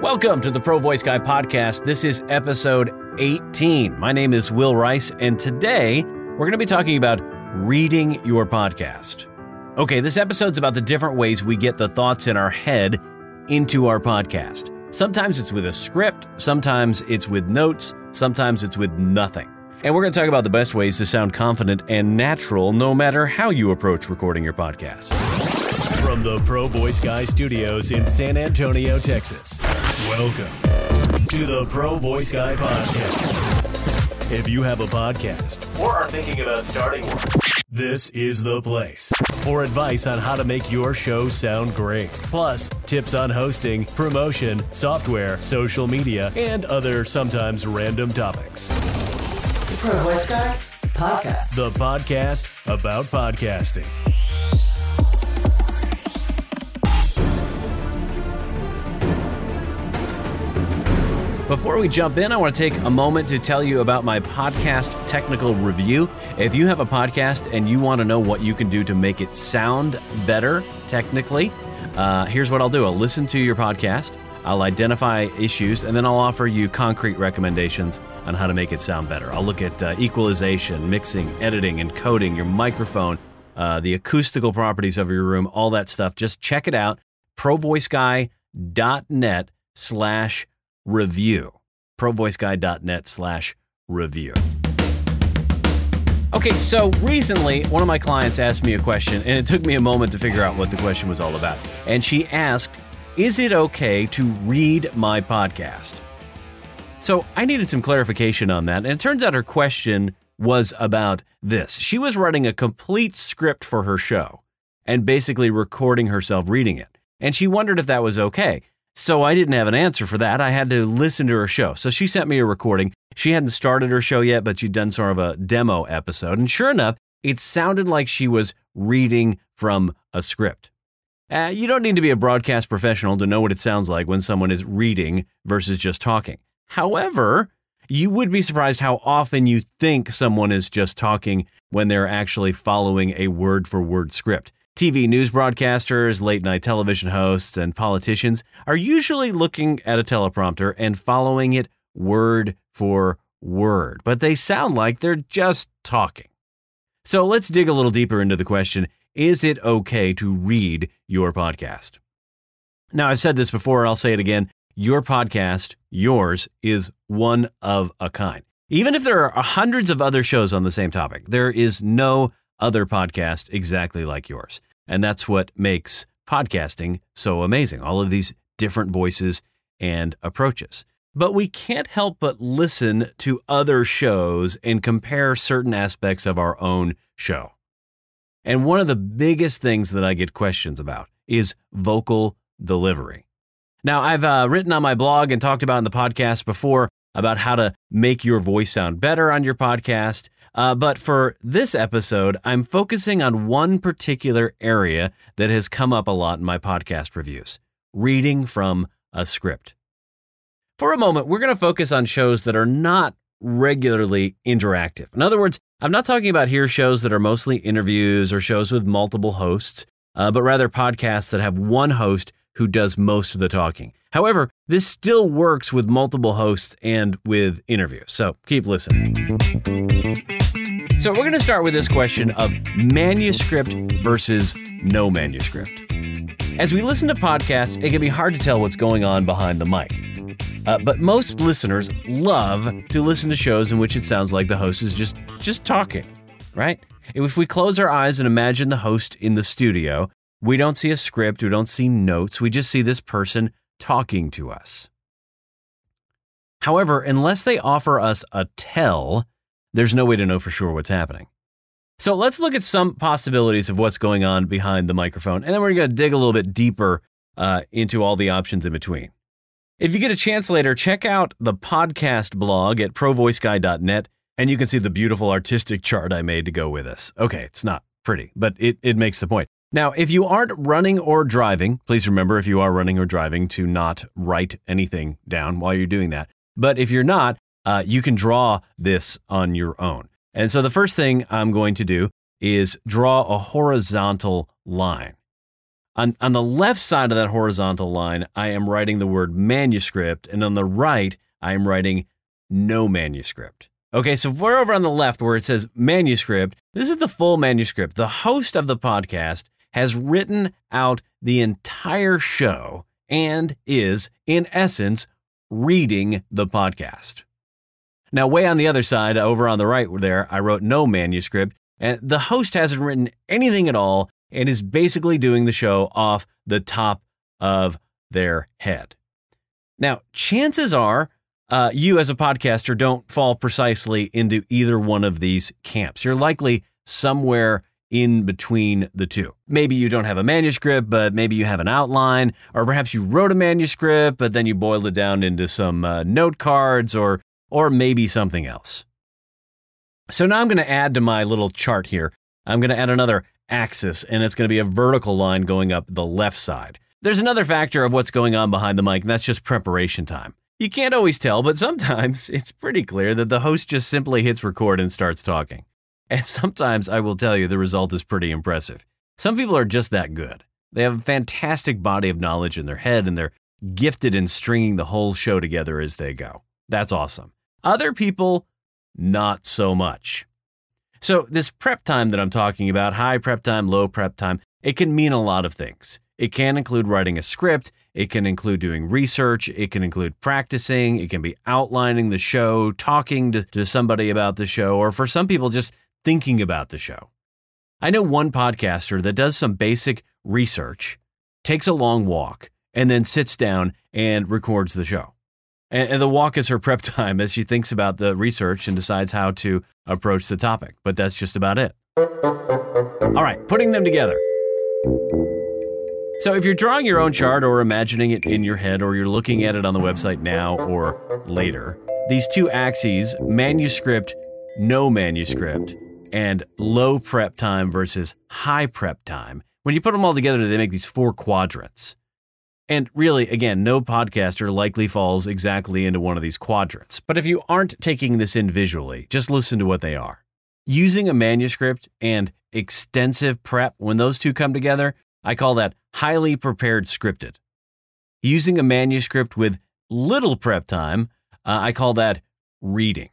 [0.00, 1.84] Welcome to the Pro Voice Guy podcast.
[1.84, 3.98] This is episode 18.
[3.98, 7.20] My name is Will Rice, and today we're going to be talking about
[7.54, 9.26] reading your podcast.
[9.76, 12.98] Okay, this episode's about the different ways we get the thoughts in our head
[13.48, 14.72] into our podcast.
[14.94, 19.50] Sometimes it's with a script, sometimes it's with notes, sometimes it's with nothing.
[19.84, 22.94] And we're going to talk about the best ways to sound confident and natural no
[22.94, 25.10] matter how you approach recording your podcast.
[26.02, 29.60] From the Pro Voice Guy Studios in San Antonio, Texas.
[30.08, 30.50] Welcome
[31.28, 34.32] to the Pro Voice Guy Podcast.
[34.32, 37.18] If you have a podcast or are thinking about starting one,
[37.70, 42.10] this is the place for advice on how to make your show sound great.
[42.10, 48.68] Plus, tips on hosting, promotion, software, social media, and other sometimes random topics.
[48.68, 50.56] The Pro Voice Guy
[50.94, 51.54] Podcast.
[51.54, 53.86] The podcast about podcasting.
[61.50, 64.20] Before we jump in, I want to take a moment to tell you about my
[64.20, 66.08] podcast technical review.
[66.38, 68.94] If you have a podcast and you want to know what you can do to
[68.94, 69.98] make it sound
[70.28, 71.50] better technically,
[71.96, 74.12] uh, here's what I'll do I'll listen to your podcast,
[74.44, 78.80] I'll identify issues, and then I'll offer you concrete recommendations on how to make it
[78.80, 79.32] sound better.
[79.32, 83.18] I'll look at uh, equalization, mixing, editing, encoding, your microphone,
[83.56, 86.14] uh, the acoustical properties of your room, all that stuff.
[86.14, 87.00] Just check it out.
[87.36, 90.46] ProVoiceGuy.net slash
[90.84, 91.52] review.
[91.98, 93.56] ProVoiceGuy.net slash
[93.88, 94.34] review.
[96.32, 99.74] Okay, so recently one of my clients asked me a question, and it took me
[99.74, 101.58] a moment to figure out what the question was all about.
[101.86, 102.76] And she asked,
[103.16, 106.00] Is it okay to read my podcast?
[107.00, 108.78] So I needed some clarification on that.
[108.78, 111.78] And it turns out her question was about this.
[111.78, 114.40] She was writing a complete script for her show
[114.84, 116.98] and basically recording herself reading it.
[117.18, 118.62] And she wondered if that was okay.
[118.94, 120.40] So I didn't have an answer for that.
[120.40, 121.74] I had to listen to her show.
[121.74, 122.92] So she sent me a recording.
[123.14, 126.38] She hadn't started her show yet, but she'd done sort of a demo episode.
[126.38, 130.70] And sure enough, it sounded like she was reading from a script.
[131.30, 134.08] Uh, you don't need to be a broadcast professional to know what it sounds like
[134.08, 136.38] when someone is reading versus just talking.
[136.66, 137.50] However,
[137.88, 142.52] you would be surprised how often you think someone is just talking when they're actually
[142.52, 144.52] following a word for word script.
[144.80, 150.72] TV news broadcasters, late night television hosts, and politicians are usually looking at a teleprompter
[150.78, 156.28] and following it word for word, but they sound like they're just talking.
[157.04, 161.30] So let's dig a little deeper into the question Is it okay to read your
[161.30, 161.98] podcast?
[162.90, 164.50] Now, I've said this before, I'll say it again.
[164.74, 168.44] Your podcast, yours, is one of a kind.
[168.70, 172.32] Even if there are hundreds of other shows on the same topic, there is no
[172.58, 174.62] other podcast exactly like yours.
[174.90, 177.80] And that's what makes podcasting so amazing.
[177.80, 179.40] All of these different voices
[179.78, 180.84] and approaches.
[181.14, 186.60] But we can't help but listen to other shows and compare certain aspects of our
[186.60, 187.52] own show.
[188.44, 193.26] And one of the biggest things that I get questions about is vocal delivery.
[193.82, 197.38] Now, I've uh, written on my blog and talked about in the podcast before about
[197.38, 200.28] how to make your voice sound better on your podcast.
[200.54, 206.08] Uh, but for this episode, I'm focusing on one particular area that has come up
[206.08, 207.58] a lot in my podcast reviews
[207.92, 209.74] reading from a script.
[210.78, 215.14] For a moment, we're going to focus on shows that are not regularly interactive.
[215.14, 218.70] In other words, I'm not talking about here shows that are mostly interviews or shows
[218.70, 223.40] with multiple hosts, uh, but rather podcasts that have one host who does most of
[223.40, 223.92] the talking.
[224.12, 228.12] However, this still works with multiple hosts and with interviews.
[228.12, 229.14] So keep listening.
[231.00, 235.70] So we're going to start with this question of manuscript versus no manuscript.
[236.58, 239.62] As we listen to podcasts, it can be hard to tell what's going on behind
[239.62, 239.90] the mic.
[240.66, 244.58] Uh, but most listeners love to listen to shows in which it sounds like the
[244.58, 246.04] host is just just talking,
[246.54, 246.78] right?
[247.14, 250.10] If we close our eyes and imagine the host in the studio,
[250.42, 254.30] we don't see a script, we don't see notes, we just see this person talking
[254.32, 254.90] to us.
[256.60, 259.24] However, unless they offer us a tell,
[259.72, 261.26] there's no way to know for sure what's happening.
[261.98, 265.60] So let's look at some possibilities of what's going on behind the microphone, and then
[265.60, 267.02] we're going to dig a little bit deeper
[267.36, 269.12] uh, into all the options in between.
[269.78, 274.08] If you get a chance later, check out the podcast blog at provoiceguy.net,
[274.38, 277.12] and you can see the beautiful artistic chart I made to go with this.
[277.18, 279.48] Okay, it's not pretty, but it, it makes the point.
[279.72, 283.46] Now, if you aren't running or driving, please remember if you are running or driving
[283.48, 286.28] to not write anything down while you're doing that.
[286.56, 290.08] But if you're not, uh, you can draw this on your own.
[290.32, 292.10] And so the first thing I'm going to do
[292.40, 295.14] is draw a horizontal line.
[295.96, 300.28] On, on the left side of that horizontal line, I am writing the word manuscript,
[300.28, 302.06] and on the right, I am writing
[302.48, 303.68] no manuscript.
[303.92, 307.36] Okay, so we're over on the left where it says manuscript, this is the full
[307.36, 307.96] manuscript.
[307.96, 315.08] The host of the podcast has written out the entire show and is, in essence,
[315.50, 317.24] reading the podcast.
[318.12, 321.56] Now, way on the other side, over on the right there, I wrote no manuscript,
[321.78, 326.26] and the host hasn't written anything at all and is basically doing the show off
[326.46, 327.02] the top
[327.38, 327.78] of
[328.10, 328.96] their head.
[329.78, 331.08] Now, chances are
[331.48, 336.04] uh, you as a podcaster don't fall precisely into either one of these camps.
[336.04, 339.34] You're likely somewhere in between the two.
[339.48, 343.02] Maybe you don't have a manuscript, but maybe you have an outline, or perhaps you
[343.02, 347.20] wrote a manuscript, but then you boiled it down into some uh, note cards, or
[347.50, 348.84] or maybe something else.
[350.10, 352.12] So now I'm going to add to my little chart here.
[352.46, 355.72] I'm going to add another axis, and it's going to be a vertical line going
[355.72, 356.78] up the left side.
[357.02, 360.34] There's another factor of what's going on behind the mic, and that's just preparation time.
[360.58, 364.44] You can't always tell, but sometimes it's pretty clear that the host just simply hits
[364.44, 365.64] record and starts talking.
[366.08, 368.84] And sometimes I will tell you the result is pretty impressive.
[369.16, 370.44] Some people are just that good.
[370.72, 373.32] They have a fantastic body of knowledge in their head and they're
[373.74, 376.42] gifted in stringing the whole show together as they go.
[376.68, 377.32] That's awesome.
[377.62, 378.46] Other people,
[378.96, 380.26] not so much.
[381.02, 384.76] So, this prep time that I'm talking about, high prep time, low prep time, it
[384.76, 386.00] can mean a lot of things.
[386.18, 390.98] It can include writing a script, it can include doing research, it can include practicing,
[390.98, 395.06] it can be outlining the show, talking to, to somebody about the show, or for
[395.06, 395.72] some people, just
[396.04, 397.08] thinking about the show.
[397.80, 400.98] I know one podcaster that does some basic research,
[401.42, 405.14] takes a long walk, and then sits down and records the show.
[405.70, 408.76] And, and, the walk is her prep time as she thinks about the research and
[408.76, 410.74] decides how to approach the topic.
[410.82, 411.74] But that's just about it.
[411.96, 414.18] All right, putting them together.
[416.20, 419.08] So, if you're drawing your own chart or imagining it in your head, or you're
[419.08, 421.78] looking at it on the website now or later,
[422.10, 424.14] these two axes, manuscript,
[424.58, 425.74] no manuscript,
[426.12, 430.56] and low prep time versus high prep time, when you put them all together, they
[430.58, 431.96] make these four quadrants.
[432.70, 437.00] And really, again, no podcaster likely falls exactly into one of these quadrants.
[437.00, 440.24] But if you aren't taking this in visually, just listen to what they are.
[440.66, 444.94] Using a manuscript and extensive prep, when those two come together,
[445.24, 447.38] I call that highly prepared scripted.
[448.22, 449.58] Using a manuscript with
[449.90, 451.08] little prep time,
[451.44, 452.20] uh, I call that
[452.62, 453.08] reading.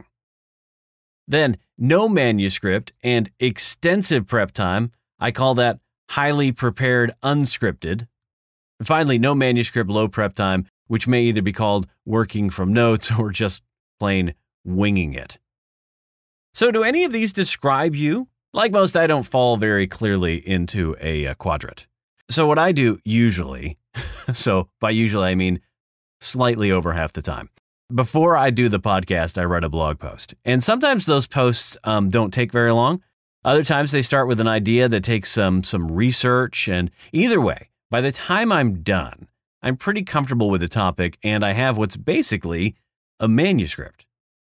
[1.27, 5.79] Then, no manuscript and extensive prep time, I call that
[6.11, 8.07] highly prepared unscripted.
[8.83, 13.31] Finally, no manuscript, low prep time, which may either be called working from notes or
[13.31, 13.63] just
[13.99, 14.33] plain
[14.63, 15.39] winging it.
[16.53, 18.27] So, do any of these describe you?
[18.53, 21.87] Like most, I don't fall very clearly into a, a quadrant.
[22.29, 23.77] So, what I do usually,
[24.33, 25.61] so by usually I mean
[26.19, 27.49] slightly over half the time,
[27.93, 30.33] before I do the podcast, I write a blog post.
[30.43, 33.01] And sometimes those posts um, don't take very long.
[33.45, 36.67] Other times they start with an idea that takes some, some research.
[36.67, 39.27] And either way, by the time I'm done,
[39.61, 42.75] I'm pretty comfortable with the topic and I have what's basically
[43.19, 44.05] a manuscript.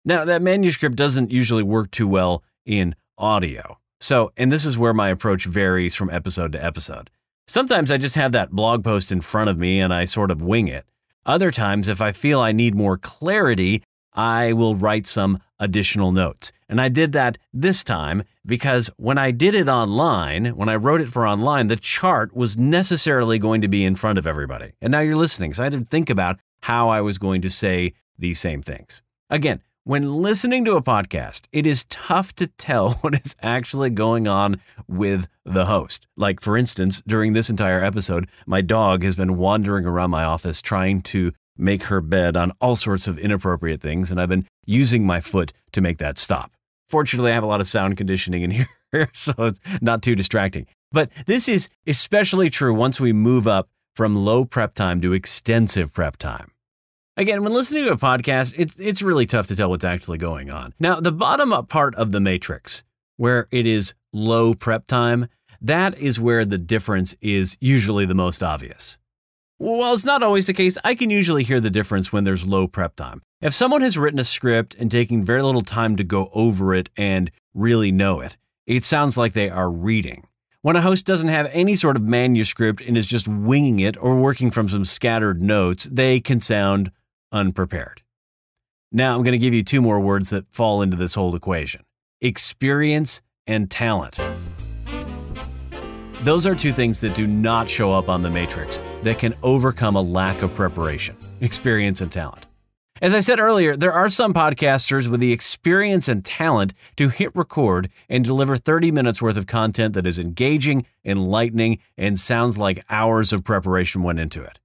[0.04, 3.78] Now, that manuscript doesn't usually work too well in audio.
[4.00, 7.10] So, and this is where my approach varies from episode to episode.
[7.48, 10.42] Sometimes I just have that blog post in front of me and I sort of
[10.42, 10.86] wing it.
[11.26, 16.52] Other times, if I feel I need more clarity, I will write some additional notes.
[16.68, 21.02] And I did that this time because when I did it online, when I wrote
[21.02, 24.72] it for online, the chart was necessarily going to be in front of everybody.
[24.82, 25.54] And now you're listening.
[25.54, 29.02] So I had to think about how I was going to say these same things.
[29.30, 34.28] Again, when listening to a podcast, it is tough to tell what is actually going
[34.28, 36.06] on with the host.
[36.16, 40.62] Like, for instance, during this entire episode, my dog has been wandering around my office
[40.62, 45.06] trying to make her bed on all sorts of inappropriate things, and I've been using
[45.06, 46.52] my foot to make that stop.
[46.90, 48.52] Fortunately, I have a lot of sound conditioning in
[48.92, 50.68] here, so it's not too distracting.
[50.92, 55.94] But this is especially true once we move up from low prep time to extensive
[55.94, 56.52] prep time.
[57.18, 60.50] Again, when listening to a podcast, it's it's really tough to tell what's actually going
[60.50, 60.74] on.
[60.80, 62.84] Now, the bottom up part of the matrix,
[63.18, 65.28] where it is low prep time,
[65.62, 68.98] that is where the difference is usually the most obvious.
[69.62, 72.68] While it's not always the case, I can usually hear the difference when there's low
[72.68, 73.22] prep time.
[73.42, 76.90] If someone has written a script and taking very little time to go over it
[76.98, 80.26] and really know it, it sounds like they are reading.
[80.64, 84.16] When a host doesn't have any sort of manuscript and is just winging it or
[84.16, 86.92] working from some scattered notes, they can sound
[87.32, 88.02] unprepared.
[88.92, 91.84] Now, I'm going to give you two more words that fall into this whole equation
[92.20, 94.18] experience and talent.
[96.24, 99.96] Those are two things that do not show up on the Matrix that can overcome
[99.96, 102.46] a lack of preparation, experience, and talent.
[103.02, 107.36] As I said earlier, there are some podcasters with the experience and talent to hit
[107.36, 112.86] record and deliver 30 minutes worth of content that is engaging, enlightening, and sounds like
[112.88, 114.60] hours of preparation went into it.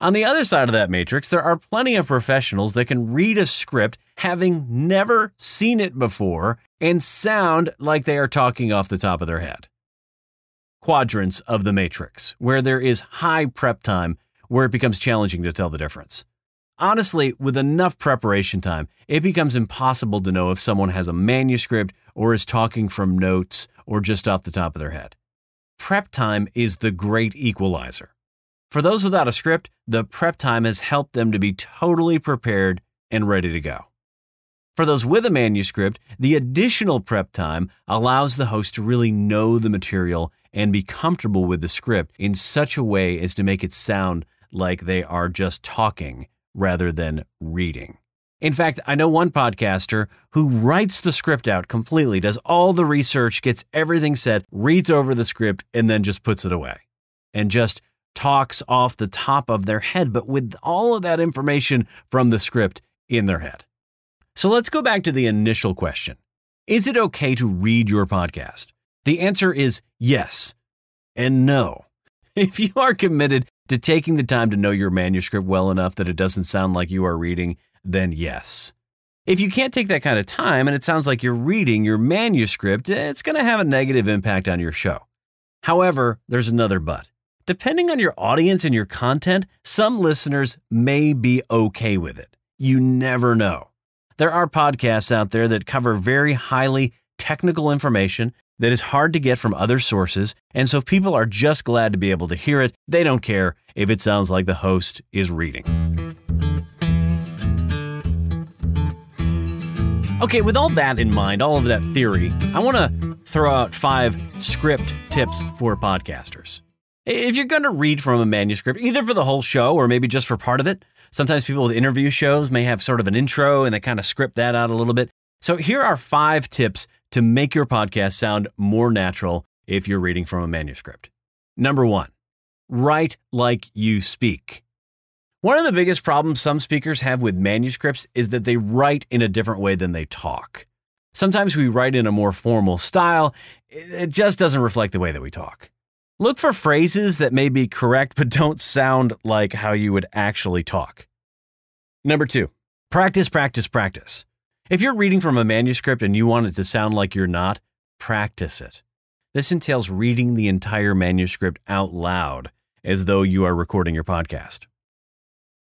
[0.00, 3.36] On the other side of that matrix, there are plenty of professionals that can read
[3.36, 8.96] a script having never seen it before and sound like they are talking off the
[8.96, 9.68] top of their head
[10.82, 15.52] quadrants of the matrix, where there is high prep time, where it becomes challenging to
[15.52, 16.24] tell the difference.
[16.78, 21.94] Honestly, with enough preparation time, it becomes impossible to know if someone has a manuscript
[22.14, 25.14] or is talking from notes or just off the top of their head.
[25.78, 28.10] Prep time is the great equalizer.
[28.70, 32.80] For those without a script, the prep time has helped them to be totally prepared
[33.10, 33.86] and ready to go.
[34.74, 39.58] For those with a manuscript, the additional prep time allows the host to really know
[39.58, 43.62] the material and be comfortable with the script in such a way as to make
[43.62, 47.98] it sound like they are just talking rather than reading.
[48.40, 52.84] In fact, I know one podcaster who writes the script out completely, does all the
[52.84, 56.80] research, gets everything set, reads over the script, and then just puts it away
[57.34, 57.82] and just
[58.14, 62.38] talks off the top of their head, but with all of that information from the
[62.38, 63.64] script in their head.
[64.34, 66.16] So let's go back to the initial question
[66.66, 68.68] Is it okay to read your podcast?
[69.04, 70.54] The answer is yes
[71.16, 71.86] and no.
[72.34, 76.08] If you are committed to taking the time to know your manuscript well enough that
[76.08, 78.72] it doesn't sound like you are reading, then yes.
[79.26, 81.98] If you can't take that kind of time and it sounds like you're reading your
[81.98, 85.06] manuscript, it's going to have a negative impact on your show.
[85.64, 87.10] However, there's another but.
[87.46, 92.36] Depending on your audience and your content, some listeners may be okay with it.
[92.56, 93.71] You never know.
[94.22, 99.18] There are podcasts out there that cover very highly technical information that is hard to
[99.18, 102.60] get from other sources, and so people are just glad to be able to hear
[102.60, 102.72] it.
[102.86, 105.64] They don't care if it sounds like the host is reading.
[110.22, 113.74] Okay, with all that in mind, all of that theory, I want to throw out
[113.74, 116.60] five script tips for podcasters.
[117.04, 120.06] If you're going to read from a manuscript, either for the whole show or maybe
[120.06, 123.14] just for part of it, sometimes people with interview shows may have sort of an
[123.14, 125.10] intro and they kind of script that out a little bit.
[125.40, 130.24] So here are five tips to make your podcast sound more natural if you're reading
[130.24, 131.10] from a manuscript.
[131.56, 132.08] Number one,
[132.68, 134.64] write like you speak.
[135.42, 139.22] One of the biggest problems some speakers have with manuscripts is that they write in
[139.22, 140.66] a different way than they talk.
[141.12, 143.34] Sometimes we write in a more formal style.
[143.68, 145.71] It just doesn't reflect the way that we talk.
[146.22, 150.62] Look for phrases that may be correct but don't sound like how you would actually
[150.62, 151.08] talk.
[152.04, 152.52] Number two,
[152.92, 154.24] practice, practice, practice.
[154.70, 157.58] If you're reading from a manuscript and you want it to sound like you're not,
[157.98, 158.84] practice it.
[159.34, 162.52] This entails reading the entire manuscript out loud
[162.84, 164.68] as though you are recording your podcast.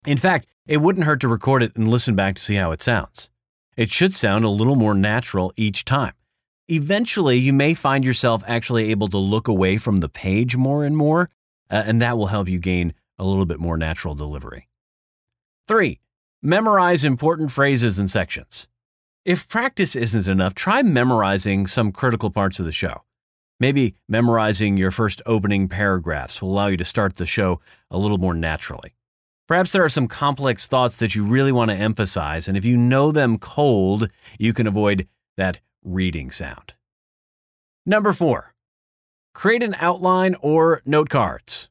[0.08, 2.82] In fact, it wouldn't hurt to record it and listen back to see how it
[2.82, 3.30] sounds.
[3.76, 6.14] It should sound a little more natural each time.
[6.70, 10.98] Eventually, you may find yourself actually able to look away from the page more and
[10.98, 11.30] more,
[11.70, 14.68] uh, and that will help you gain a little bit more natural delivery.
[15.68, 16.02] Three,
[16.42, 18.68] memorize important phrases and sections.
[19.24, 23.04] If practice isn't enough, try memorizing some critical parts of the show.
[23.60, 28.18] Maybe memorizing your first opening paragraphs will allow you to start the show a little
[28.18, 28.94] more naturally.
[29.48, 32.76] Perhaps there are some complex thoughts that you really want to emphasize, and if you
[32.76, 35.08] know them cold, you can avoid
[35.38, 36.74] that reading sound.
[37.86, 38.54] Number four,
[39.34, 41.70] create an outline or note cards.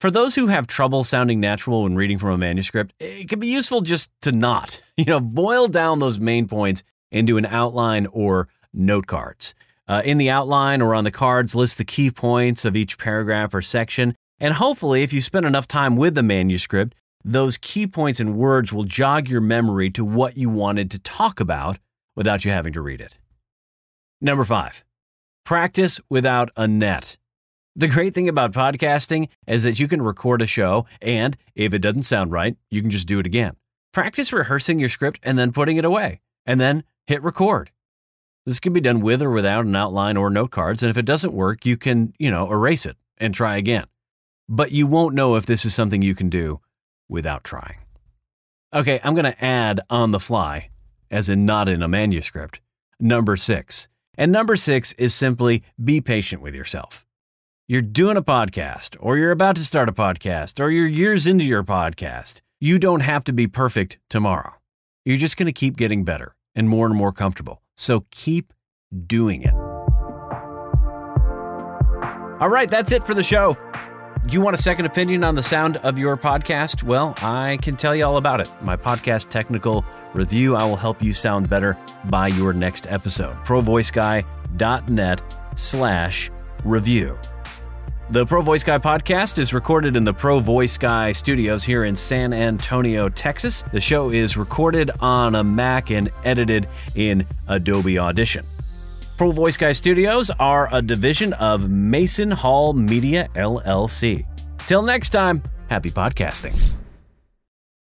[0.00, 3.48] For those who have trouble sounding natural when reading from a manuscript, it can be
[3.48, 8.48] useful just to not, you know, boil down those main points into an outline or
[8.72, 9.54] note cards.
[9.88, 13.54] Uh, in the outline or on the cards, list the key points of each paragraph
[13.54, 14.16] or section.
[14.40, 18.72] And hopefully, if you spend enough time with the manuscript, those key points and words
[18.72, 21.78] will jog your memory to what you wanted to talk about
[22.16, 23.18] without you having to read it.
[24.20, 24.84] Number five,
[25.44, 27.18] practice without a net.
[27.76, 31.80] The great thing about podcasting is that you can record a show, and if it
[31.80, 33.56] doesn't sound right, you can just do it again.
[33.92, 37.70] Practice rehearsing your script and then putting it away, and then hit record.
[38.46, 41.04] This can be done with or without an outline or note cards, and if it
[41.04, 43.86] doesn't work, you can, you know, erase it and try again.
[44.48, 46.60] But you won't know if this is something you can do
[47.08, 47.78] without trying.
[48.72, 50.70] Okay, I'm going to add on the fly,
[51.10, 52.60] as in not in a manuscript,
[53.00, 53.88] number six.
[54.18, 57.06] And number six is simply be patient with yourself
[57.68, 61.44] you're doing a podcast, or you're about to start a podcast, or you're years into
[61.44, 64.54] your podcast, you don't have to be perfect tomorrow.
[65.04, 67.60] You're just going to keep getting better and more and more comfortable.
[67.76, 68.52] So keep
[69.06, 69.54] doing it.
[72.38, 73.56] All right, that's it for the show.
[74.28, 76.82] You want a second opinion on the sound of your podcast?
[76.82, 78.50] Well, I can tell you all about it.
[78.60, 83.36] My podcast technical review, I will help you sound better by your next episode.
[83.38, 85.22] ProVoiceGuy.net
[85.54, 86.30] slash
[86.64, 87.16] review.
[88.10, 91.94] The Pro Voice Guy podcast is recorded in the Pro Voice Guy studios here in
[91.94, 93.62] San Antonio, Texas.
[93.72, 98.44] The show is recorded on a Mac and edited in Adobe Audition.
[99.16, 104.26] Pro Voice Guy Studios are a division of Mason Hall Media LLC.
[104.66, 106.85] Till next time, happy podcasting.